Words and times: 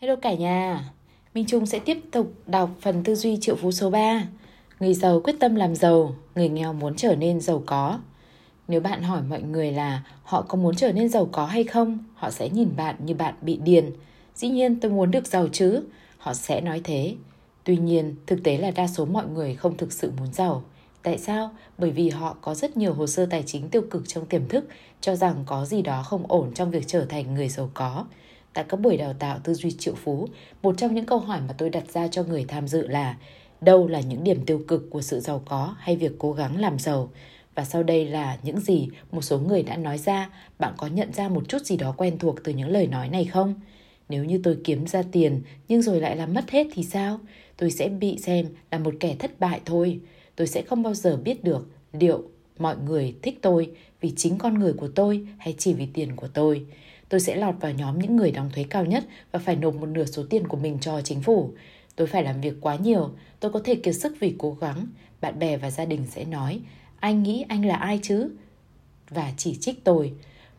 Hello 0.00 0.16
cả 0.16 0.34
nhà, 0.34 0.90
Minh 1.34 1.44
Trung 1.48 1.66
sẽ 1.66 1.78
tiếp 1.78 1.98
tục 2.10 2.32
đọc 2.46 2.70
phần 2.80 3.04
tư 3.04 3.14
duy 3.14 3.38
triệu 3.40 3.56
phú 3.56 3.72
số 3.72 3.90
3. 3.90 4.28
Người 4.80 4.94
giàu 4.94 5.20
quyết 5.24 5.36
tâm 5.40 5.54
làm 5.54 5.74
giàu, 5.74 6.14
người 6.34 6.48
nghèo 6.48 6.72
muốn 6.72 6.96
trở 6.96 7.16
nên 7.16 7.40
giàu 7.40 7.62
có. 7.66 7.98
Nếu 8.68 8.80
bạn 8.80 9.02
hỏi 9.02 9.22
mọi 9.22 9.42
người 9.42 9.72
là 9.72 10.02
họ 10.22 10.42
có 10.42 10.58
muốn 10.58 10.76
trở 10.76 10.92
nên 10.92 11.08
giàu 11.08 11.28
có 11.32 11.46
hay 11.46 11.64
không, 11.64 11.98
họ 12.14 12.30
sẽ 12.30 12.48
nhìn 12.48 12.68
bạn 12.76 12.96
như 13.04 13.14
bạn 13.14 13.34
bị 13.42 13.56
điên. 13.64 13.90
Dĩ 14.34 14.48
nhiên 14.48 14.80
tôi 14.80 14.90
muốn 14.90 15.10
được 15.10 15.26
giàu 15.26 15.48
chứ, 15.52 15.82
họ 16.18 16.34
sẽ 16.34 16.60
nói 16.60 16.80
thế. 16.84 17.14
Tuy 17.64 17.76
nhiên, 17.76 18.14
thực 18.26 18.42
tế 18.44 18.58
là 18.58 18.70
đa 18.70 18.86
số 18.86 19.04
mọi 19.04 19.26
người 19.26 19.54
không 19.54 19.76
thực 19.76 19.92
sự 19.92 20.12
muốn 20.18 20.32
giàu. 20.32 20.62
Tại 21.02 21.18
sao? 21.18 21.50
Bởi 21.78 21.90
vì 21.90 22.08
họ 22.08 22.36
có 22.40 22.54
rất 22.54 22.76
nhiều 22.76 22.94
hồ 22.94 23.06
sơ 23.06 23.26
tài 23.26 23.42
chính 23.46 23.68
tiêu 23.68 23.82
cực 23.90 24.08
trong 24.08 24.26
tiềm 24.26 24.48
thức, 24.48 24.64
cho 25.00 25.16
rằng 25.16 25.42
có 25.46 25.64
gì 25.64 25.82
đó 25.82 26.02
không 26.02 26.24
ổn 26.28 26.50
trong 26.54 26.70
việc 26.70 26.84
trở 26.86 27.04
thành 27.04 27.34
người 27.34 27.48
giàu 27.48 27.70
có. 27.74 28.04
Tại 28.52 28.64
các 28.68 28.80
buổi 28.80 28.96
đào 28.96 29.12
tạo 29.12 29.38
tư 29.44 29.54
duy 29.54 29.70
triệu 29.70 29.94
phú, 29.94 30.28
một 30.62 30.78
trong 30.78 30.94
những 30.94 31.06
câu 31.06 31.18
hỏi 31.18 31.40
mà 31.48 31.54
tôi 31.58 31.70
đặt 31.70 31.92
ra 31.92 32.08
cho 32.08 32.22
người 32.22 32.44
tham 32.48 32.68
dự 32.68 32.86
là 32.86 33.16
đâu 33.60 33.88
là 33.88 34.00
những 34.00 34.24
điểm 34.24 34.46
tiêu 34.46 34.62
cực 34.68 34.90
của 34.90 35.02
sự 35.02 35.20
giàu 35.20 35.42
có 35.46 35.74
hay 35.78 35.96
việc 35.96 36.12
cố 36.18 36.32
gắng 36.32 36.60
làm 36.60 36.78
giàu? 36.78 37.10
Và 37.54 37.64
sau 37.64 37.82
đây 37.82 38.04
là 38.04 38.38
những 38.42 38.60
gì 38.60 38.88
một 39.12 39.22
số 39.22 39.38
người 39.38 39.62
đã 39.62 39.76
nói 39.76 39.98
ra, 39.98 40.30
bạn 40.58 40.74
có 40.76 40.86
nhận 40.86 41.12
ra 41.12 41.28
một 41.28 41.48
chút 41.48 41.62
gì 41.62 41.76
đó 41.76 41.94
quen 41.96 42.18
thuộc 42.18 42.44
từ 42.44 42.52
những 42.52 42.68
lời 42.68 42.86
nói 42.86 43.08
này 43.08 43.24
không? 43.24 43.54
Nếu 44.08 44.24
như 44.24 44.40
tôi 44.42 44.58
kiếm 44.64 44.86
ra 44.86 45.02
tiền 45.12 45.42
nhưng 45.68 45.82
rồi 45.82 46.00
lại 46.00 46.16
làm 46.16 46.34
mất 46.34 46.50
hết 46.50 46.66
thì 46.72 46.84
sao? 46.84 47.20
Tôi 47.56 47.70
sẽ 47.70 47.88
bị 47.88 48.18
xem 48.18 48.46
là 48.70 48.78
một 48.78 48.94
kẻ 49.00 49.16
thất 49.18 49.40
bại 49.40 49.60
thôi. 49.64 50.00
Tôi 50.36 50.46
sẽ 50.46 50.62
không 50.62 50.82
bao 50.82 50.94
giờ 50.94 51.16
biết 51.16 51.44
được 51.44 51.68
liệu 51.92 52.22
mọi 52.58 52.76
người 52.86 53.14
thích 53.22 53.38
tôi 53.42 53.70
vì 54.00 54.12
chính 54.16 54.38
con 54.38 54.58
người 54.58 54.72
của 54.72 54.88
tôi 54.88 55.26
hay 55.38 55.54
chỉ 55.58 55.72
vì 55.72 55.86
tiền 55.86 56.16
của 56.16 56.28
tôi. 56.28 56.66
Tôi 57.10 57.20
sẽ 57.20 57.36
lọt 57.36 57.54
vào 57.60 57.72
nhóm 57.72 57.98
những 57.98 58.16
người 58.16 58.30
đóng 58.30 58.50
thuế 58.54 58.64
cao 58.70 58.84
nhất 58.84 59.04
và 59.32 59.38
phải 59.38 59.56
nộp 59.56 59.74
một 59.74 59.86
nửa 59.86 60.04
số 60.04 60.22
tiền 60.30 60.48
của 60.48 60.56
mình 60.56 60.78
cho 60.80 61.00
chính 61.00 61.22
phủ. 61.22 61.50
Tôi 61.96 62.06
phải 62.06 62.22
làm 62.22 62.40
việc 62.40 62.54
quá 62.60 62.76
nhiều, 62.76 63.10
tôi 63.40 63.52
có 63.52 63.60
thể 63.64 63.74
kiệt 63.74 63.94
sức 63.94 64.16
vì 64.20 64.34
cố 64.38 64.56
gắng. 64.60 64.86
Bạn 65.20 65.38
bè 65.38 65.56
và 65.56 65.70
gia 65.70 65.84
đình 65.84 66.06
sẽ 66.10 66.24
nói, 66.24 66.60
anh 67.00 67.22
nghĩ 67.22 67.44
anh 67.48 67.64
là 67.64 67.76
ai 67.76 68.00
chứ? 68.02 68.30
Và 69.10 69.32
chỉ 69.36 69.56
trích 69.60 69.84
tôi. 69.84 70.12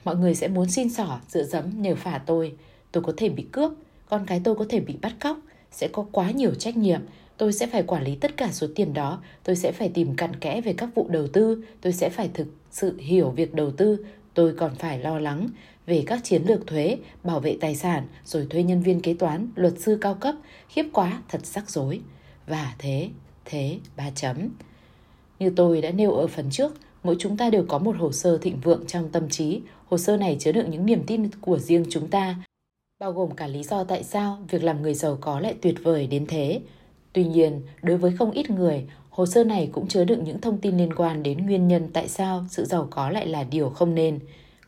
Mọi 0.03 0.15
người 0.15 0.35
sẽ 0.35 0.47
muốn 0.47 0.69
xin 0.69 0.89
xỏ, 0.89 1.19
dựa 1.27 1.43
dẫm 1.43 1.81
nhờ 1.81 1.95
phả 1.95 2.21
tôi. 2.25 2.55
Tôi 2.91 3.03
có 3.03 3.13
thể 3.17 3.29
bị 3.29 3.45
cướp, 3.51 3.71
con 4.09 4.25
cái 4.25 4.41
tôi 4.43 4.55
có 4.55 4.65
thể 4.69 4.79
bị 4.79 4.95
bắt 5.01 5.15
cóc, 5.19 5.37
sẽ 5.71 5.87
có 5.87 6.05
quá 6.11 6.31
nhiều 6.31 6.53
trách 6.53 6.77
nhiệm. 6.77 7.01
Tôi 7.37 7.53
sẽ 7.53 7.67
phải 7.67 7.83
quản 7.83 8.03
lý 8.03 8.15
tất 8.15 8.37
cả 8.37 8.49
số 8.51 8.67
tiền 8.75 8.93
đó, 8.93 9.21
tôi 9.43 9.55
sẽ 9.55 9.71
phải 9.71 9.89
tìm 9.89 10.15
cặn 10.15 10.35
kẽ 10.35 10.61
về 10.61 10.73
các 10.73 10.89
vụ 10.95 11.07
đầu 11.09 11.27
tư, 11.27 11.63
tôi 11.81 11.93
sẽ 11.93 12.09
phải 12.09 12.29
thực 12.33 12.47
sự 12.71 12.97
hiểu 12.99 13.29
việc 13.29 13.53
đầu 13.53 13.71
tư, 13.71 14.05
tôi 14.33 14.53
còn 14.57 14.75
phải 14.75 14.99
lo 14.99 15.19
lắng 15.19 15.47
về 15.85 16.03
các 16.07 16.23
chiến 16.23 16.43
lược 16.47 16.67
thuế, 16.67 16.97
bảo 17.23 17.39
vệ 17.39 17.57
tài 17.61 17.75
sản, 17.75 18.07
rồi 18.25 18.47
thuê 18.49 18.63
nhân 18.63 18.81
viên 18.81 19.01
kế 19.01 19.13
toán, 19.13 19.47
luật 19.55 19.73
sư 19.79 19.97
cao 20.01 20.13
cấp, 20.13 20.35
khiếp 20.69 20.85
quá, 20.93 21.21
thật 21.29 21.45
rắc 21.45 21.69
rối. 21.69 21.99
Và 22.47 22.75
thế, 22.79 23.09
thế, 23.45 23.77
ba 23.97 24.09
chấm. 24.15 24.49
Như 25.39 25.53
tôi 25.55 25.81
đã 25.81 25.91
nêu 25.91 26.11
ở 26.11 26.27
phần 26.27 26.49
trước, 26.51 26.75
mỗi 27.03 27.15
chúng 27.19 27.37
ta 27.37 27.49
đều 27.49 27.65
có 27.67 27.79
một 27.79 27.95
hồ 27.99 28.11
sơ 28.11 28.37
thịnh 28.37 28.59
vượng 28.59 28.83
trong 28.87 29.09
tâm 29.09 29.29
trí. 29.29 29.61
Hồ 29.89 29.97
sơ 29.97 30.17
này 30.17 30.37
chứa 30.39 30.51
đựng 30.51 30.71
những 30.71 30.85
niềm 30.85 31.03
tin 31.07 31.29
của 31.41 31.59
riêng 31.59 31.85
chúng 31.89 32.07
ta, 32.07 32.35
bao 32.99 33.11
gồm 33.11 33.31
cả 33.31 33.47
lý 33.47 33.63
do 33.63 33.83
tại 33.83 34.03
sao 34.03 34.37
việc 34.49 34.63
làm 34.63 34.81
người 34.81 34.93
giàu 34.93 35.17
có 35.21 35.39
lại 35.39 35.55
tuyệt 35.61 35.75
vời 35.83 36.07
đến 36.07 36.25
thế. 36.27 36.61
Tuy 37.13 37.23
nhiên, 37.23 37.61
đối 37.81 37.97
với 37.97 38.17
không 38.17 38.31
ít 38.31 38.49
người, 38.49 38.85
hồ 39.11 39.25
sơ 39.25 39.43
này 39.43 39.69
cũng 39.71 39.87
chứa 39.87 40.05
đựng 40.05 40.23
những 40.23 40.41
thông 40.41 40.57
tin 40.57 40.77
liên 40.77 40.93
quan 40.93 41.23
đến 41.23 41.45
nguyên 41.45 41.67
nhân 41.67 41.87
tại 41.93 42.07
sao 42.07 42.45
sự 42.49 42.65
giàu 42.65 42.87
có 42.91 43.09
lại 43.09 43.27
là 43.27 43.43
điều 43.43 43.69
không 43.69 43.95
nên 43.95 44.19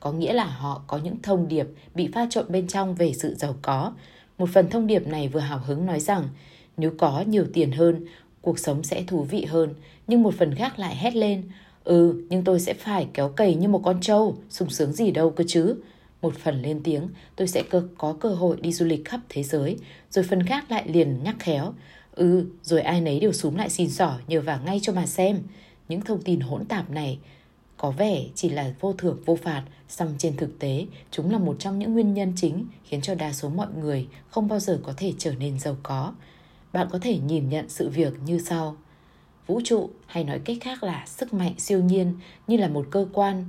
có 0.03 0.11
nghĩa 0.11 0.33
là 0.33 0.45
họ 0.45 0.81
có 0.87 0.97
những 0.97 1.15
thông 1.23 1.47
điệp 1.47 1.67
bị 1.95 2.09
pha 2.13 2.27
trộn 2.29 2.45
bên 2.49 2.67
trong 2.67 2.95
về 2.95 3.13
sự 3.13 3.35
giàu 3.35 3.55
có. 3.61 3.93
Một 4.37 4.49
phần 4.53 4.69
thông 4.69 4.87
điệp 4.87 5.07
này 5.07 5.27
vừa 5.27 5.39
hào 5.39 5.59
hứng 5.65 5.85
nói 5.85 5.99
rằng 5.99 6.23
nếu 6.77 6.91
có 6.97 7.23
nhiều 7.27 7.45
tiền 7.53 7.71
hơn, 7.71 8.05
cuộc 8.41 8.59
sống 8.59 8.83
sẽ 8.83 9.03
thú 9.07 9.23
vị 9.23 9.45
hơn, 9.45 9.73
nhưng 10.07 10.23
một 10.23 10.33
phần 10.33 10.55
khác 10.55 10.79
lại 10.79 10.95
hét 10.95 11.15
lên, 11.15 11.43
ừ, 11.83 12.25
nhưng 12.29 12.43
tôi 12.43 12.59
sẽ 12.59 12.73
phải 12.73 13.07
kéo 13.13 13.29
cày 13.29 13.55
như 13.55 13.67
một 13.67 13.81
con 13.83 14.01
trâu, 14.01 14.35
sung 14.49 14.69
sướng 14.69 14.93
gì 14.93 15.11
đâu 15.11 15.29
cơ 15.29 15.43
chứ. 15.47 15.75
Một 16.21 16.35
phần 16.35 16.61
lên 16.61 16.81
tiếng, 16.83 17.09
tôi 17.35 17.47
sẽ 17.47 17.63
cơ, 17.69 17.83
có 17.97 18.15
cơ 18.19 18.29
hội 18.29 18.57
đi 18.61 18.71
du 18.71 18.85
lịch 18.85 19.05
khắp 19.05 19.19
thế 19.29 19.43
giới, 19.43 19.77
rồi 20.09 20.25
phần 20.29 20.43
khác 20.43 20.71
lại 20.71 20.83
liền 20.87 21.23
nhắc 21.23 21.35
khéo, 21.39 21.73
ừ, 22.15 22.45
rồi 22.63 22.81
ai 22.81 23.01
nấy 23.01 23.19
đều 23.19 23.33
súm 23.33 23.55
lại 23.55 23.69
xin 23.69 23.89
xỏ 23.89 24.19
nhờ 24.27 24.41
vả 24.41 24.59
ngay 24.65 24.79
cho 24.81 24.93
mà 24.93 25.05
xem. 25.05 25.39
Những 25.89 26.01
thông 26.01 26.21
tin 26.21 26.39
hỗn 26.39 26.65
tạp 26.65 26.89
này 26.89 27.19
có 27.77 27.91
vẻ 27.91 28.23
chỉ 28.35 28.49
là 28.49 28.73
vô 28.79 28.93
thưởng 28.93 29.19
vô 29.25 29.35
phạt, 29.35 29.63
song 29.89 30.15
trên 30.17 30.37
thực 30.37 30.59
tế, 30.59 30.85
chúng 31.11 31.31
là 31.31 31.37
một 31.37 31.55
trong 31.59 31.79
những 31.79 31.93
nguyên 31.93 32.13
nhân 32.13 32.33
chính 32.35 32.65
khiến 32.83 33.01
cho 33.01 33.15
đa 33.15 33.33
số 33.33 33.49
mọi 33.49 33.67
người 33.81 34.07
không 34.29 34.47
bao 34.47 34.59
giờ 34.59 34.79
có 34.83 34.93
thể 34.97 35.13
trở 35.17 35.33
nên 35.35 35.59
giàu 35.59 35.77
có. 35.83 36.13
Bạn 36.73 36.87
có 36.91 36.99
thể 36.99 37.17
nhìn 37.17 37.49
nhận 37.49 37.69
sự 37.69 37.89
việc 37.89 38.13
như 38.25 38.39
sau. 38.39 38.77
Vũ 39.47 39.61
trụ 39.63 39.89
hay 40.05 40.23
nói 40.23 40.39
cách 40.39 40.57
khác 40.61 40.83
là 40.83 41.05
sức 41.07 41.33
mạnh 41.33 41.53
siêu 41.57 41.83
nhiên 41.83 42.13
như 42.47 42.57
là 42.57 42.67
một 42.67 42.87
cơ 42.91 43.07
quan 43.13 43.45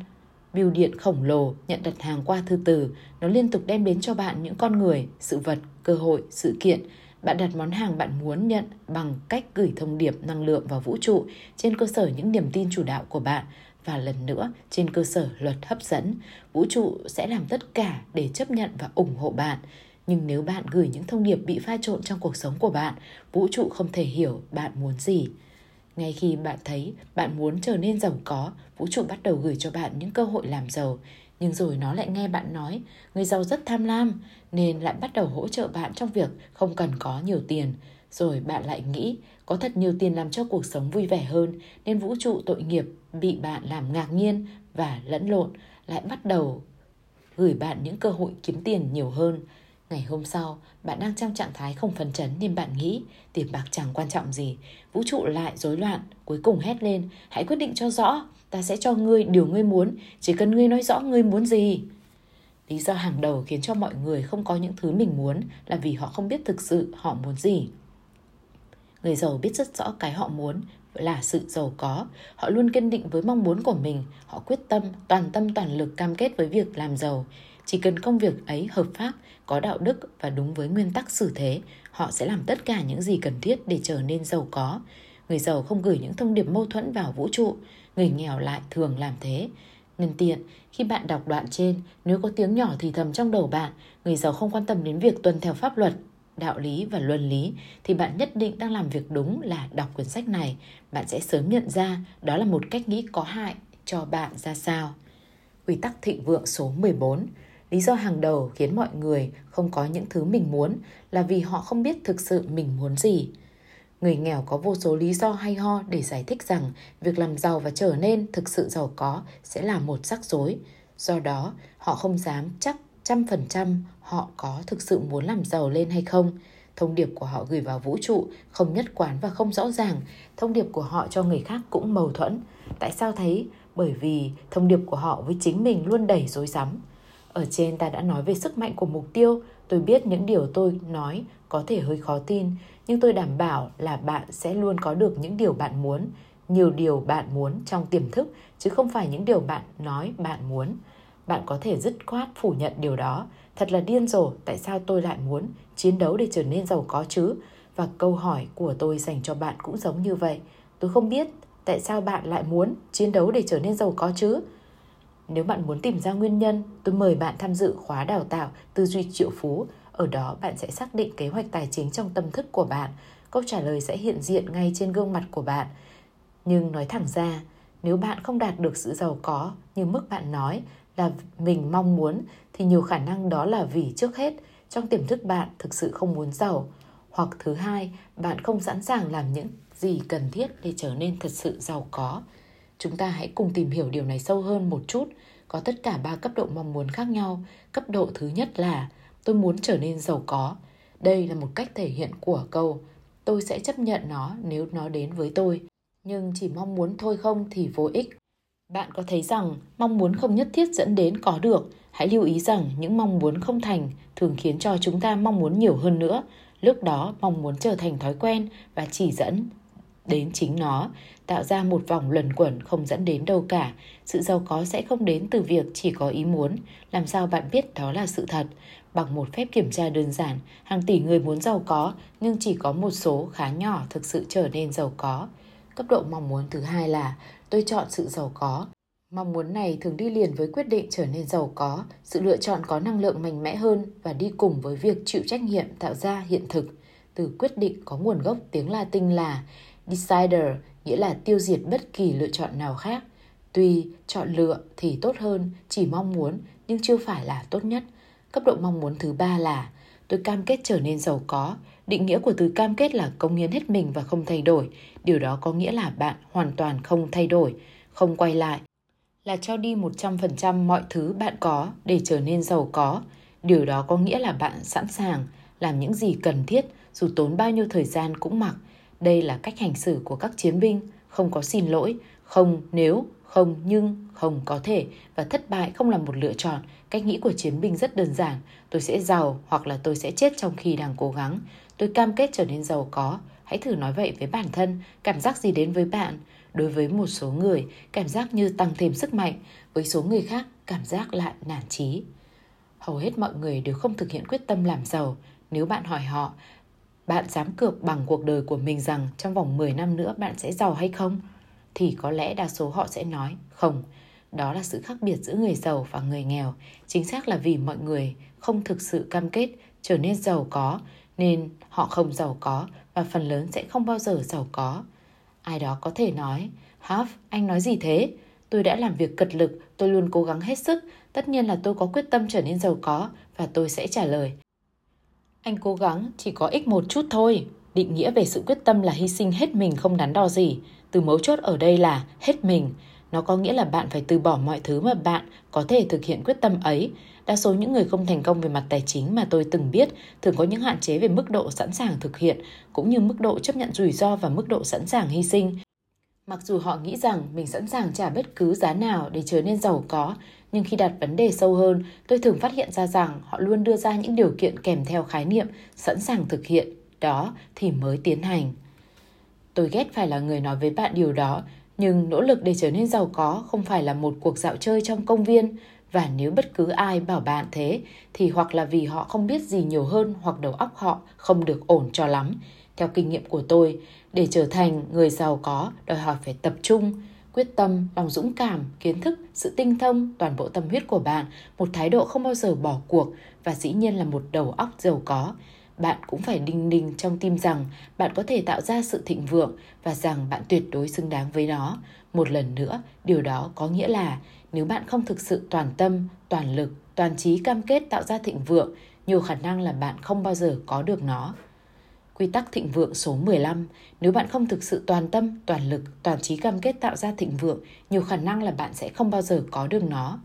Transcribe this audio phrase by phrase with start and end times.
[0.55, 4.01] bưu điện khổng lồ nhận đặt hàng qua thư từ, nó liên tục đem đến
[4.01, 6.81] cho bạn những con người, sự vật, cơ hội, sự kiện.
[7.25, 10.81] Bạn đặt món hàng bạn muốn nhận bằng cách gửi thông điệp năng lượng vào
[10.81, 11.27] vũ trụ
[11.57, 13.45] trên cơ sở những niềm tin chủ đạo của bạn
[13.85, 16.15] và lần nữa trên cơ sở luật hấp dẫn,
[16.53, 19.59] vũ trụ sẽ làm tất cả để chấp nhận và ủng hộ bạn.
[20.07, 22.95] Nhưng nếu bạn gửi những thông điệp bị pha trộn trong cuộc sống của bạn,
[23.33, 25.29] vũ trụ không thể hiểu bạn muốn gì.
[25.97, 29.57] Ngay khi bạn thấy bạn muốn trở nên giàu có, vũ trụ bắt đầu gửi
[29.59, 30.99] cho bạn những cơ hội làm giàu
[31.41, 32.83] nhưng rồi nó lại nghe bạn nói,
[33.15, 34.21] người giàu rất tham lam,
[34.53, 37.75] nên lại bắt đầu hỗ trợ bạn trong việc không cần có nhiều tiền
[38.11, 41.59] rồi bạn lại nghĩ, có thật nhiều tiền làm cho cuộc sống vui vẻ hơn,
[41.85, 45.51] nên vũ trụ tội nghiệp bị bạn làm ngạc nhiên và lẫn lộn,
[45.87, 46.63] lại bắt đầu
[47.37, 49.41] gửi bạn những cơ hội kiếm tiền nhiều hơn.
[49.91, 53.03] Ngày hôm sau, bạn đang trong trạng thái không phấn chấn nên bạn nghĩ
[53.33, 54.57] tiền bạc chẳng quan trọng gì.
[54.93, 58.63] Vũ trụ lại rối loạn, cuối cùng hét lên, hãy quyết định cho rõ, ta
[58.63, 61.81] sẽ cho ngươi điều ngươi muốn, chỉ cần ngươi nói rõ ngươi muốn gì.
[62.69, 65.77] Lý do hàng đầu khiến cho mọi người không có những thứ mình muốn là
[65.77, 67.69] vì họ không biết thực sự họ muốn gì.
[69.03, 70.61] Người giàu biết rất rõ cái họ muốn
[70.95, 72.07] là sự giàu có.
[72.37, 74.05] Họ luôn kiên định với mong muốn của mình.
[74.27, 77.27] Họ quyết tâm, toàn tâm toàn lực cam kết với việc làm giàu.
[77.67, 79.13] Chỉ cần công việc ấy hợp pháp,
[79.47, 81.61] có đạo đức và đúng với nguyên tắc xử thế,
[81.91, 84.81] họ sẽ làm tất cả những gì cần thiết để trở nên giàu có.
[85.29, 87.57] Người giàu không gửi những thông điệp mâu thuẫn vào vũ trụ,
[87.97, 89.49] người nghèo lại thường làm thế.
[89.99, 90.43] Nhân tiện,
[90.73, 93.73] khi bạn đọc đoạn trên, nếu có tiếng nhỏ thì thầm trong đầu bạn,
[94.05, 95.95] người giàu không quan tâm đến việc tuân theo pháp luật,
[96.37, 97.53] đạo lý và luân lý
[97.85, 100.57] thì bạn nhất định đang làm việc đúng là đọc quyển sách này.
[100.93, 103.55] Bạn sẽ sớm nhận ra đó là một cách nghĩ có hại
[103.85, 104.95] cho bạn ra sao.
[105.67, 107.27] Quy tắc thịnh vượng số 14
[107.75, 110.77] Lý do hàng đầu khiến mọi người không có những thứ mình muốn
[111.11, 113.31] là vì họ không biết thực sự mình muốn gì.
[114.01, 117.39] Người nghèo có vô số lý do hay ho để giải thích rằng việc làm
[117.39, 120.59] giàu và trở nên thực sự giàu có sẽ là một rắc rối.
[120.99, 125.45] Do đó, họ không dám chắc trăm phần trăm họ có thực sự muốn làm
[125.45, 126.39] giàu lên hay không.
[126.77, 130.01] Thông điệp của họ gửi vào vũ trụ không nhất quán và không rõ ràng.
[130.37, 132.41] Thông điệp của họ cho người khác cũng mâu thuẫn.
[132.79, 133.49] Tại sao thấy?
[133.77, 136.81] Bởi vì thông điệp của họ với chính mình luôn đầy rối rắm.
[137.35, 140.47] Ở trên ta đã nói về sức mạnh của mục tiêu, Tôi biết những điều
[140.47, 142.51] tôi nói có thể hơi khó tin,
[142.87, 146.07] nhưng tôi đảm bảo là bạn sẽ luôn có được những điều bạn muốn,
[146.49, 150.49] nhiều điều bạn muốn trong tiềm thức, chứ không phải những điều bạn nói bạn
[150.49, 150.77] muốn.
[151.27, 153.27] Bạn có thể dứt khoát phủ nhận điều đó.
[153.57, 155.47] Thật là điên rồ, tại sao tôi lại muốn
[155.77, 157.35] chiến đấu để trở nên giàu có chứ?
[157.77, 160.41] Và câu hỏi của tôi dành cho bạn cũng giống như vậy.
[160.79, 161.29] Tôi không biết
[161.65, 164.41] tại sao bạn lại muốn chiến đấu để trở nên giàu có chứ?
[165.29, 168.51] Nếu bạn muốn tìm ra nguyên nhân, tôi mời bạn tham dự khóa đào tạo
[168.75, 169.67] tư duy triệu phú.
[169.93, 172.91] Ở đó bạn sẽ xác định kế hoạch tài chính trong tâm thức của bạn.
[173.31, 175.67] Câu trả lời sẽ hiện diện ngay trên gương mặt của bạn.
[176.45, 177.41] Nhưng nói thẳng ra,
[177.83, 180.63] nếu bạn không đạt được sự giàu có như mức bạn nói
[180.97, 182.21] là mình mong muốn
[182.53, 184.35] thì nhiều khả năng đó là vì trước hết
[184.69, 186.69] trong tiềm thức bạn thực sự không muốn giàu
[187.11, 191.19] hoặc thứ hai bạn không sẵn sàng làm những gì cần thiết để trở nên
[191.19, 192.23] thật sự giàu có
[192.85, 195.09] chúng ta hãy cùng tìm hiểu điều này sâu hơn một chút.
[195.49, 197.43] Có tất cả ba cấp độ mong muốn khác nhau.
[197.73, 198.89] Cấp độ thứ nhất là,
[199.25, 200.57] tôi muốn trở nên giàu có.
[201.01, 202.81] Đây là một cách thể hiện của câu,
[203.25, 205.61] tôi sẽ chấp nhận nó nếu nó đến với tôi.
[206.05, 208.19] Nhưng chỉ mong muốn thôi không thì vô ích.
[208.73, 211.71] Bạn có thấy rằng mong muốn không nhất thiết dẫn đến có được.
[211.91, 215.41] Hãy lưu ý rằng những mong muốn không thành thường khiến cho chúng ta mong
[215.41, 216.23] muốn nhiều hơn nữa.
[216.61, 219.49] Lúc đó, mong muốn trở thành thói quen và chỉ dẫn
[220.07, 220.91] đến chính nó,
[221.27, 223.73] tạo ra một vòng luẩn quẩn không dẫn đến đâu cả.
[224.07, 226.57] Sự giàu có sẽ không đến từ việc chỉ có ý muốn.
[226.93, 228.47] Làm sao bạn biết đó là sự thật?
[228.95, 232.55] Bằng một phép kiểm tra đơn giản, hàng tỷ người muốn giàu có, nhưng chỉ
[232.55, 235.29] có một số khá nhỏ thực sự trở nên giàu có.
[235.75, 237.17] Cấp độ mong muốn thứ hai là,
[237.51, 238.67] tôi chọn sự giàu có.
[239.13, 241.85] Mong muốn này thường đi liền với quyết định trở nên giàu có.
[242.05, 245.23] Sự lựa chọn có năng lượng mạnh mẽ hơn và đi cùng với việc chịu
[245.27, 246.67] trách nhiệm, tạo ra hiện thực.
[247.15, 249.43] Từ quyết định có nguồn gốc tiếng latin là
[249.87, 250.45] decider
[250.85, 253.03] nghĩa là tiêu diệt bất kỳ lựa chọn nào khác.
[253.53, 256.39] Tuy chọn lựa thì tốt hơn, chỉ mong muốn,
[256.69, 257.83] nhưng chưa phải là tốt nhất.
[258.33, 259.71] Cấp độ mong muốn thứ ba là,
[260.09, 261.57] tôi cam kết trở nên giàu có.
[261.87, 264.69] Định nghĩa của từ cam kết là công hiến hết mình và không thay đổi.
[265.05, 267.55] Điều đó có nghĩa là bạn hoàn toàn không thay đổi,
[267.93, 268.61] không quay lại.
[269.25, 273.03] Là cho đi 100% mọi thứ bạn có để trở nên giàu có.
[273.43, 275.27] Điều đó có nghĩa là bạn sẵn sàng,
[275.61, 276.65] làm những gì cần thiết,
[276.95, 278.55] dù tốn bao nhiêu thời gian cũng mặc.
[279.05, 283.07] Đây là cách hành xử của các chiến binh, không có xin lỗi, không nếu,
[283.23, 286.61] không nhưng, không có thể và thất bại không là một lựa chọn.
[286.91, 288.41] Cách nghĩ của chiến binh rất đơn giản,
[288.71, 291.41] tôi sẽ giàu hoặc là tôi sẽ chết trong khi đang cố gắng.
[291.77, 293.19] Tôi cam kết trở nên giàu có.
[293.45, 296.19] Hãy thử nói vậy với bản thân, cảm giác gì đến với bạn?
[296.55, 299.35] Đối với một số người, cảm giác như tăng thêm sức mạnh,
[299.75, 302.03] với số người khác cảm giác lại nản trí.
[302.79, 305.17] Hầu hết mọi người đều không thực hiện quyết tâm làm giàu.
[305.51, 306.35] Nếu bạn hỏi họ,
[307.07, 310.39] bạn dám cược bằng cuộc đời của mình rằng trong vòng 10 năm nữa bạn
[310.39, 311.21] sẽ giàu hay không?
[311.75, 313.83] Thì có lẽ đa số họ sẽ nói không.
[314.33, 316.55] Đó là sự khác biệt giữa người giàu và người nghèo.
[316.87, 319.51] Chính xác là vì mọi người không thực sự cam kết
[319.83, 320.81] trở nên giàu có
[321.19, 324.85] nên họ không giàu có và phần lớn sẽ không bao giờ giàu có.
[325.43, 326.51] Ai đó có thể nói,
[326.87, 328.13] Huff, anh nói gì thế?
[328.51, 331.59] Tôi đã làm việc cật lực, tôi luôn cố gắng hết sức, tất nhiên là
[331.63, 334.33] tôi có quyết tâm trở nên giàu có và tôi sẽ trả lời.
[335.45, 337.47] Anh cố gắng chỉ có ích một chút thôi.
[337.75, 340.59] Định nghĩa về sự quyết tâm là hy sinh hết mình không đắn đo gì.
[340.91, 342.71] Từ mấu chốt ở đây là hết mình.
[343.13, 346.05] Nó có nghĩa là bạn phải từ bỏ mọi thứ mà bạn có thể thực
[346.05, 346.91] hiện quyết tâm ấy.
[347.27, 349.89] Đa số những người không thành công về mặt tài chính mà tôi từng biết
[350.23, 352.41] thường có những hạn chế về mức độ sẵn sàng thực hiện,
[352.73, 355.59] cũng như mức độ chấp nhận rủi ro và mức độ sẵn sàng hy sinh.
[356.27, 359.43] Mặc dù họ nghĩ rằng mình sẵn sàng trả bất cứ giá nào để trở
[359.43, 360.15] nên giàu có,
[360.55, 363.65] nhưng khi đặt vấn đề sâu hơn, tôi thường phát hiện ra rằng họ luôn
[363.65, 365.47] đưa ra những điều kiện kèm theo khái niệm
[365.77, 366.69] sẵn sàng thực hiện,
[367.01, 368.53] đó thì mới tiến hành.
[369.55, 371.43] Tôi ghét phải là người nói với bạn điều đó,
[371.79, 374.81] nhưng nỗ lực để trở nên giàu có không phải là một cuộc dạo chơi
[374.81, 375.57] trong công viên,
[375.93, 377.81] và nếu bất cứ ai bảo bạn thế
[378.13, 381.45] thì hoặc là vì họ không biết gì nhiều hơn hoặc đầu óc họ không
[381.45, 382.35] được ổn cho lắm.
[382.77, 383.79] Theo kinh nghiệm của tôi,
[384.13, 386.93] để trở thành người giàu có đòi hỏi phải tập trung,
[387.35, 390.99] quyết tâm, lòng dũng cảm, kiến thức, sự tinh thông, toàn bộ tâm huyết của
[390.99, 391.27] bạn,
[391.59, 393.13] một thái độ không bao giờ bỏ cuộc
[393.45, 395.35] và dĩ nhiên là một đầu óc giàu có.
[395.79, 397.67] Bạn cũng phải đinh ninh trong tim rằng
[397.99, 401.27] bạn có thể tạo ra sự thịnh vượng và rằng bạn tuyệt đối xứng đáng
[401.33, 401.79] với nó.
[402.13, 404.19] Một lần nữa, điều đó có nghĩa là
[404.53, 408.19] nếu bạn không thực sự toàn tâm, toàn lực, toàn trí cam kết tạo ra
[408.19, 408.75] thịnh vượng,
[409.07, 411.35] nhiều khả năng là bạn không bao giờ có được nó.
[412.15, 413.67] Quy tắc thịnh vượng số 15,
[414.01, 417.13] nếu bạn không thực sự toàn tâm, toàn lực, toàn trí cam kết tạo ra
[417.17, 420.19] thịnh vượng, nhiều khả năng là bạn sẽ không bao giờ có được nó.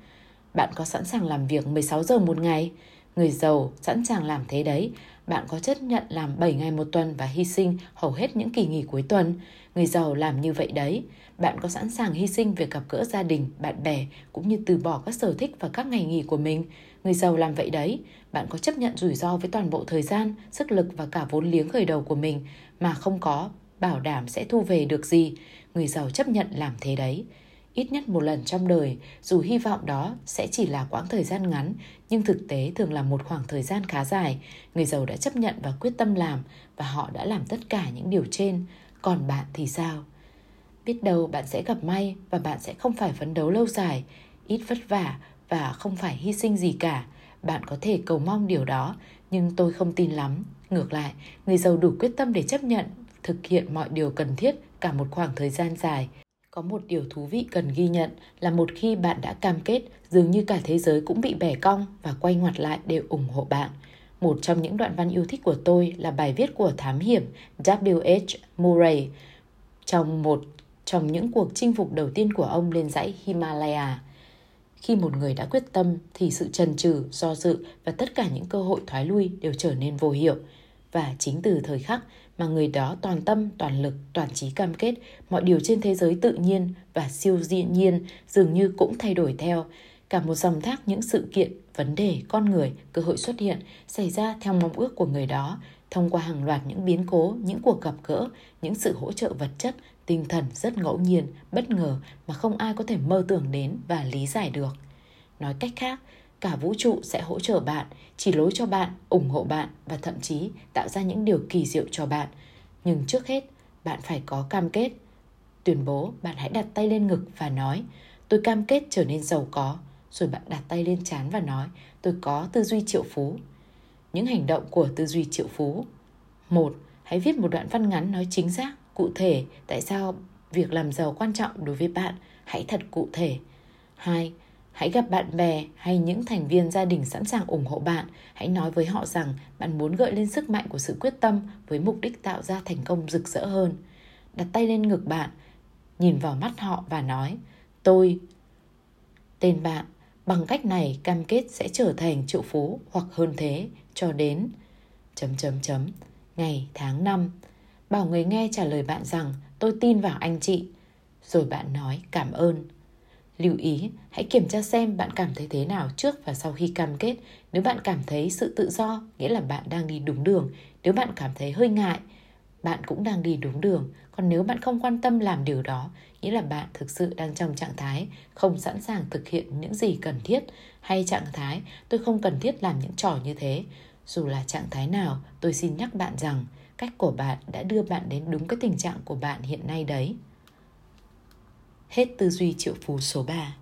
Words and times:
Bạn 0.54 0.70
có 0.76 0.86
sẵn 0.86 1.06
sàng 1.06 1.26
làm 1.26 1.48
việc 1.48 1.68
16 1.68 2.04
giờ 2.04 2.20
một 2.20 2.38
ngày? 2.38 2.72
Người 3.16 3.32
giàu 3.32 3.72
sẵn 3.82 4.06
sàng 4.06 4.24
làm 4.24 4.42
thế 4.48 4.64
đấy. 4.64 4.92
Bạn 5.28 5.46
có 5.48 5.60
chấp 5.60 5.82
nhận 5.82 6.04
làm 6.10 6.40
7 6.40 6.54
ngày 6.54 6.72
một 6.72 6.88
tuần 6.92 7.16
và 7.18 7.26
hy 7.26 7.46
sinh 7.46 7.78
hầu 7.94 8.12
hết 8.12 8.36
những 8.36 8.50
kỳ 8.50 8.68
nghỉ 8.68 8.84
cuối 8.84 9.02
tuần? 9.10 9.40
Người 9.76 9.86
giàu 9.86 10.16
làm 10.16 10.42
như 10.42 10.54
vậy 10.54 10.68
đấy. 10.68 11.04
Bạn 11.38 11.58
có 11.62 11.70
sẵn 11.70 11.90
sàng 11.90 12.14
hy 12.14 12.28
sinh 12.28 12.54
việc 12.54 12.72
gặp 12.72 12.84
gỡ 12.90 13.04
gia 13.04 13.24
đình, 13.24 13.50
bạn 13.60 13.84
bè 13.84 14.06
cũng 14.34 14.48
như 14.48 14.60
từ 14.66 14.78
bỏ 14.78 15.02
các 15.06 15.16
sở 15.16 15.36
thích 15.38 15.56
và 15.60 15.70
các 15.70 15.88
ngày 15.88 16.06
nghỉ 16.06 16.24
của 16.24 16.38
mình? 16.38 16.66
Người 17.04 17.14
giàu 17.14 17.38
làm 17.38 17.54
vậy 17.54 17.70
đấy. 17.70 18.00
Bạn 18.32 18.46
có 18.50 18.58
chấp 18.58 18.78
nhận 18.78 18.98
rủi 18.98 19.16
ro 19.16 19.38
với 19.38 19.50
toàn 19.52 19.70
bộ 19.70 19.84
thời 19.84 20.02
gian, 20.02 20.34
sức 20.52 20.72
lực 20.72 20.88
và 20.98 21.06
cả 21.06 21.26
vốn 21.30 21.52
liếng 21.52 21.70
khởi 21.70 21.86
đầu 21.86 22.02
của 22.02 22.16
mình 22.16 22.46
mà 22.80 22.94
không 22.94 23.20
có 23.20 23.50
bảo 23.80 24.00
đảm 24.00 24.28
sẽ 24.28 24.44
thu 24.44 24.62
về 24.62 24.86
được 24.86 25.06
gì. 25.06 25.34
Người 25.74 25.88
giàu 25.88 26.10
chấp 26.10 26.28
nhận 26.28 26.48
làm 26.52 26.74
thế 26.82 26.96
đấy. 26.96 27.26
Ít 27.74 27.92
nhất 27.92 28.10
một 28.10 28.24
lần 28.24 28.44
trong 28.46 28.68
đời, 28.68 28.98
dù 29.22 29.40
hy 29.40 29.58
vọng 29.58 29.86
đó 29.86 30.16
sẽ 30.26 30.48
chỉ 30.52 30.68
là 30.68 30.88
quãng 30.90 31.08
thời 31.08 31.24
gian 31.24 31.50
ngắn, 31.50 31.74
nhưng 32.10 32.22
thực 32.22 32.48
tế 32.48 32.72
thường 32.76 32.94
là 32.94 33.02
một 33.02 33.24
khoảng 33.24 33.44
thời 33.48 33.64
gian 33.64 33.86
khá 33.86 34.06
dài. 34.06 34.38
Người 34.76 34.86
giàu 34.86 35.06
đã 35.06 35.18
chấp 35.18 35.36
nhận 35.36 35.56
và 35.64 35.74
quyết 35.80 35.94
tâm 35.98 36.16
làm 36.16 36.44
và 36.78 36.86
họ 36.86 37.10
đã 37.14 37.26
làm 37.26 37.46
tất 37.50 37.60
cả 37.70 37.90
những 37.90 38.10
điều 38.10 38.26
trên. 38.32 38.66
Còn 39.02 39.28
bạn 39.28 39.46
thì 39.54 39.68
sao? 39.68 40.04
Biết 40.86 41.04
đâu 41.04 41.28
bạn 41.28 41.48
sẽ 41.48 41.64
gặp 41.64 41.84
may 41.84 42.16
và 42.30 42.40
bạn 42.40 42.60
sẽ 42.60 42.74
không 42.74 42.94
phải 42.94 43.12
phấn 43.12 43.34
đấu 43.34 43.50
lâu 43.50 43.68
dài, 43.68 44.04
ít 44.48 44.62
vất 44.68 44.78
vả 44.88 45.20
và 45.50 45.74
không 45.74 45.96
phải 45.96 46.16
hy 46.16 46.34
sinh 46.34 46.58
gì 46.58 46.76
cả. 46.80 47.06
Bạn 47.44 47.64
có 47.66 47.78
thể 47.82 48.00
cầu 48.06 48.20
mong 48.20 48.48
điều 48.48 48.66
đó, 48.66 48.96
nhưng 49.32 49.52
tôi 49.56 49.74
không 49.74 49.94
tin 49.94 50.12
lắm. 50.12 50.44
Ngược 50.70 50.94
lại, 50.94 51.14
người 51.46 51.58
giàu 51.58 51.78
đủ 51.78 51.94
quyết 52.00 52.12
tâm 52.18 52.34
để 52.34 52.44
chấp 52.44 52.64
nhận 52.64 52.86
thực 53.24 53.46
hiện 53.46 53.74
mọi 53.74 53.90
điều 53.90 54.12
cần 54.12 54.36
thiết 54.38 54.56
cả 54.80 54.92
một 54.92 55.08
khoảng 55.12 55.30
thời 55.36 55.50
gian 55.50 55.76
dài. 55.76 56.10
Có 56.52 56.62
một 56.62 56.82
điều 56.88 57.04
thú 57.10 57.26
vị 57.26 57.46
cần 57.52 57.72
ghi 57.76 57.88
nhận 57.88 58.10
là 58.40 58.52
một 58.52 58.70
khi 58.76 58.96
bạn 58.96 59.22
đã 59.22 59.34
cam 59.34 59.60
kết, 59.60 59.82
dường 60.10 60.32
như 60.32 60.44
cả 60.48 60.60
thế 60.64 60.80
giới 60.80 61.02
cũng 61.02 61.22
bị 61.22 61.34
bẻ 61.34 61.56
cong 61.56 61.86
và 62.04 62.16
quay 62.20 62.36
ngoặt 62.36 62.60
lại 62.60 62.80
để 62.86 63.02
ủng 63.10 63.28
hộ 63.34 63.48
bạn. 63.50 63.70
Một 64.22 64.40
trong 64.42 64.62
những 64.62 64.78
đoạn 64.78 64.96
văn 64.96 65.10
yêu 65.10 65.26
thích 65.26 65.44
của 65.44 65.56
tôi 65.66 65.94
là 65.98 66.12
bài 66.12 66.34
viết 66.34 66.56
của 66.56 66.72
thám 66.78 67.00
hiểm 67.00 67.26
W.H. 67.64 68.36
Murray 68.58 69.10
trong 69.86 70.24
một 70.24 70.44
trong 70.86 71.12
những 71.12 71.32
cuộc 71.32 71.52
chinh 71.54 71.74
phục 71.74 71.94
đầu 71.94 72.10
tiên 72.10 72.34
của 72.34 72.44
ông 72.44 72.72
lên 72.72 72.90
dãy 72.90 73.14
Himalaya. 73.24 74.00
Khi 74.82 74.96
một 74.96 75.18
người 75.18 75.34
đã 75.34 75.46
quyết 75.46 75.64
tâm 75.74 75.98
thì 76.14 76.32
sự 76.32 76.50
trần 76.54 76.76
trừ, 76.76 77.04
do 77.12 77.36
dự 77.36 77.66
và 77.86 77.92
tất 77.92 78.16
cả 78.16 78.28
những 78.34 78.46
cơ 78.46 78.62
hội 78.62 78.82
thoái 78.88 79.06
lui 79.06 79.32
đều 79.42 79.54
trở 79.54 79.76
nên 79.76 79.98
vô 79.98 80.12
hiệu. 80.12 80.36
Và 80.92 81.16
chính 81.20 81.42
từ 81.42 81.62
thời 81.64 81.80
khắc 81.80 82.02
mà 82.38 82.48
người 82.48 82.68
đó 82.68 82.96
toàn 83.02 83.22
tâm, 83.22 83.50
toàn 83.58 83.82
lực, 83.82 83.94
toàn 84.14 84.30
trí 84.34 84.52
cam 84.52 84.74
kết, 84.74 84.94
mọi 85.30 85.44
điều 85.44 85.60
trên 85.60 85.82
thế 85.82 85.96
giới 85.96 86.18
tự 86.22 86.34
nhiên 86.34 86.74
và 86.94 87.10
siêu 87.10 87.38
diện 87.38 87.74
nhiên 87.74 88.06
dường 88.28 88.54
như 88.54 88.74
cũng 88.78 88.98
thay 89.00 89.14
đổi 89.14 89.36
theo. 89.38 89.66
Cả 90.10 90.22
một 90.22 90.36
dòng 90.36 90.62
thác 90.62 90.88
những 90.88 91.02
sự 91.02 91.28
kiện, 91.32 91.52
vấn 91.76 91.96
đề, 91.96 92.22
con 92.28 92.46
người, 92.46 92.72
cơ 92.94 93.02
hội 93.02 93.18
xuất 93.18 93.40
hiện 93.40 93.60
xảy 93.88 94.10
ra 94.10 94.36
theo 94.42 94.54
mong 94.54 94.74
ước 94.74 94.96
của 94.96 95.06
người 95.06 95.26
đó, 95.26 95.60
thông 95.92 96.10
qua 96.10 96.22
hàng 96.22 96.44
loạt 96.44 96.62
những 96.68 96.86
biến 96.86 97.06
cố, 97.08 97.36
những 97.44 97.60
cuộc 97.62 97.82
gặp 97.82 97.96
gỡ, 98.04 98.28
những 98.62 98.76
sự 98.76 98.96
hỗ 98.98 99.12
trợ 99.12 99.34
vật 99.34 99.50
chất, 99.58 99.76
tinh 100.06 100.26
thần 100.30 100.46
rất 100.54 100.78
ngẫu 100.78 101.00
nhiên, 101.00 101.28
bất 101.52 101.70
ngờ 101.70 102.00
mà 102.28 102.34
không 102.34 102.58
ai 102.58 102.74
có 102.74 102.84
thể 102.84 102.98
mơ 102.98 103.26
tưởng 103.28 103.52
đến 103.52 103.78
và 103.88 104.04
lý 104.04 104.28
giải 104.28 104.50
được. 104.50 104.76
Nói 105.40 105.56
cách 105.60 105.72
khác, 105.76 106.00
cả 106.42 106.56
vũ 106.56 106.74
trụ 106.78 107.00
sẽ 107.04 107.22
hỗ 107.22 107.40
trợ 107.40 107.60
bạn, 107.60 107.86
chỉ 108.18 108.32
lối 108.32 108.52
cho 108.54 108.66
bạn, 108.66 108.90
ủng 109.10 109.30
hộ 109.30 109.44
bạn 109.44 109.70
và 109.86 109.98
thậm 109.98 110.22
chí 110.22 110.50
tạo 110.74 110.88
ra 110.88 111.02
những 111.02 111.26
điều 111.26 111.40
kỳ 111.50 111.66
diệu 111.66 111.86
cho 111.92 112.06
bạn. 112.06 112.28
Nhưng 112.86 113.04
trước 113.08 113.28
hết, 113.28 113.44
bạn 113.84 114.00
phải 114.02 114.22
có 114.26 114.46
cam 114.50 114.70
kết. 114.70 114.92
Tuyên 115.64 115.86
bố 115.86 116.14
bạn 116.22 116.36
hãy 116.38 116.50
đặt 116.50 116.66
tay 116.74 116.88
lên 116.88 117.08
ngực 117.08 117.26
và 117.38 117.50
nói, 117.50 117.84
tôi 118.28 118.42
cam 118.44 118.66
kết 118.66 118.84
trở 118.90 119.06
nên 119.06 119.24
giàu 119.24 119.48
có. 119.52 119.78
Rồi 120.12 120.30
bạn 120.30 120.42
đặt 120.48 120.62
tay 120.68 120.84
lên 120.84 121.04
trán 121.04 121.30
và 121.30 121.40
nói, 121.40 121.68
tôi 122.02 122.16
có 122.22 122.48
tư 122.54 122.64
duy 122.64 122.84
triệu 122.86 123.04
phú. 123.10 123.38
Những 124.14 124.26
hành 124.26 124.48
động 124.48 124.66
của 124.70 124.90
tư 124.96 125.06
duy 125.06 125.26
triệu 125.26 125.48
phú. 125.48 125.86
Một, 126.50 126.76
hãy 127.04 127.20
viết 127.20 127.38
một 127.38 127.48
đoạn 127.48 127.68
văn 127.72 127.90
ngắn 127.90 128.12
nói 128.12 128.28
chính 128.30 128.50
xác, 128.50 128.74
cụ 128.94 129.10
thể 129.16 129.46
tại 129.68 129.82
sao 129.82 130.16
việc 130.52 130.74
làm 130.74 130.92
giàu 130.92 131.16
quan 131.20 131.34
trọng 131.34 131.66
đối 131.66 131.76
với 131.76 131.88
bạn. 131.88 132.16
Hãy 132.46 132.66
thật 132.68 132.82
cụ 132.92 133.10
thể. 133.14 133.38
Hai, 133.96 134.34
Hãy 134.80 134.90
gặp 134.90 135.10
bạn 135.10 135.38
bè 135.38 135.66
hay 135.76 135.98
những 135.98 136.26
thành 136.26 136.48
viên 136.48 136.72
gia 136.72 136.86
đình 136.86 137.06
sẵn 137.06 137.26
sàng 137.26 137.46
ủng 137.48 137.66
hộ 137.66 137.80
bạn. 137.80 138.06
Hãy 138.34 138.48
nói 138.48 138.72
với 138.72 138.86
họ 138.86 139.06
rằng 139.06 139.34
bạn 139.60 139.78
muốn 139.78 139.96
gợi 139.96 140.12
lên 140.12 140.28
sức 140.28 140.50
mạnh 140.50 140.66
của 140.70 140.78
sự 140.78 140.98
quyết 141.00 141.14
tâm 141.20 141.42
với 141.68 141.80
mục 141.80 141.98
đích 142.02 142.24
tạo 142.24 142.42
ra 142.42 142.62
thành 142.66 142.78
công 142.86 143.10
rực 143.10 143.28
rỡ 143.28 143.46
hơn. 143.46 143.74
Đặt 144.34 144.48
tay 144.54 144.68
lên 144.68 144.88
ngực 144.88 145.06
bạn, 145.06 145.30
nhìn 146.00 146.18
vào 146.18 146.36
mắt 146.36 146.60
họ 146.60 146.84
và 146.90 147.02
nói 147.02 147.38
Tôi, 147.84 148.20
tên 149.40 149.64
bạn, 149.64 149.86
bằng 150.26 150.46
cách 150.46 150.66
này 150.66 151.00
cam 151.04 151.24
kết 151.24 151.46
sẽ 151.50 151.68
trở 151.74 151.94
thành 151.98 152.28
triệu 152.28 152.42
phú 152.42 152.80
hoặc 152.92 153.06
hơn 153.12 153.34
thế 153.38 153.68
cho 154.00 154.12
đến 154.12 154.50
chấm 155.16 155.38
chấm 155.38 155.54
chấm 155.62 155.88
ngày 156.36 156.68
tháng 156.74 157.04
năm 157.04 157.32
bảo 157.90 158.06
người 158.06 158.26
nghe 158.26 158.50
trả 158.52 158.64
lời 158.64 158.84
bạn 158.84 159.06
rằng 159.06 159.34
tôi 159.60 159.74
tin 159.82 160.00
vào 160.00 160.18
anh 160.20 160.40
chị 160.40 160.68
rồi 161.26 161.46
bạn 161.46 161.74
nói 161.74 162.02
cảm 162.12 162.32
ơn 162.32 162.66
Lưu 163.38 163.56
ý, 163.58 163.92
hãy 164.10 164.24
kiểm 164.24 164.48
tra 164.48 164.62
xem 164.62 164.98
bạn 164.98 165.10
cảm 165.16 165.30
thấy 165.36 165.48
thế 165.50 165.66
nào 165.66 165.90
trước 165.96 166.26
và 166.26 166.34
sau 166.34 166.54
khi 166.54 166.68
cam 166.76 166.98
kết. 166.98 167.16
Nếu 167.52 167.62
bạn 167.62 167.78
cảm 167.84 168.00
thấy 168.08 168.30
sự 168.30 168.54
tự 168.56 168.70
do, 168.70 169.04
nghĩa 169.18 169.30
là 169.30 169.42
bạn 169.42 169.64
đang 169.70 169.88
đi 169.88 170.00
đúng 170.00 170.24
đường. 170.24 170.50
Nếu 170.84 170.94
bạn 170.94 171.10
cảm 171.16 171.32
thấy 171.36 171.52
hơi 171.52 171.70
ngại, 171.70 172.00
bạn 172.64 172.80
cũng 172.86 173.04
đang 173.04 173.24
đi 173.24 173.38
đúng 173.38 173.62
đường. 173.62 173.90
Còn 174.12 174.30
nếu 174.30 174.44
bạn 174.44 174.62
không 174.62 174.80
quan 174.80 175.02
tâm 175.02 175.20
làm 175.20 175.46
điều 175.46 175.62
đó, 175.62 175.90
nghĩa 176.22 176.32
là 176.32 176.42
bạn 176.42 176.68
thực 176.74 176.90
sự 176.90 177.14
đang 177.14 177.36
trong 177.36 177.56
trạng 177.56 177.76
thái 177.78 178.08
không 178.34 178.58
sẵn 178.58 178.82
sàng 178.82 179.06
thực 179.10 179.28
hiện 179.28 179.62
những 179.62 179.74
gì 179.74 179.98
cần 180.02 180.16
thiết 180.24 180.44
hay 180.82 181.04
trạng 181.08 181.26
thái 181.34 181.62
tôi 181.90 182.00
không 182.06 182.22
cần 182.22 182.40
thiết 182.40 182.64
làm 182.64 182.80
những 182.80 182.96
trò 182.96 183.20
như 183.24 183.34
thế. 183.34 183.64
Dù 184.10 184.26
là 184.26 184.44
trạng 184.44 184.70
thái 184.70 184.88
nào, 184.88 185.20
tôi 185.42 185.54
xin 185.54 185.78
nhắc 185.78 185.96
bạn 185.96 186.18
rằng 186.18 186.46
cách 186.78 186.94
của 186.98 187.12
bạn 187.12 187.38
đã 187.52 187.64
đưa 187.64 187.84
bạn 187.84 188.10
đến 188.10 188.32
đúng 188.32 188.48
cái 188.48 188.58
tình 188.62 188.78
trạng 188.78 188.98
của 189.06 189.16
bạn 189.16 189.42
hiện 189.42 189.68
nay 189.68 189.84
đấy. 189.84 190.16
Hết 191.90 192.06
tư 192.18 192.30
duy 192.30 192.56
triệu 192.58 192.74
phú 192.82 193.00
số 193.00 193.24
3 193.24 193.56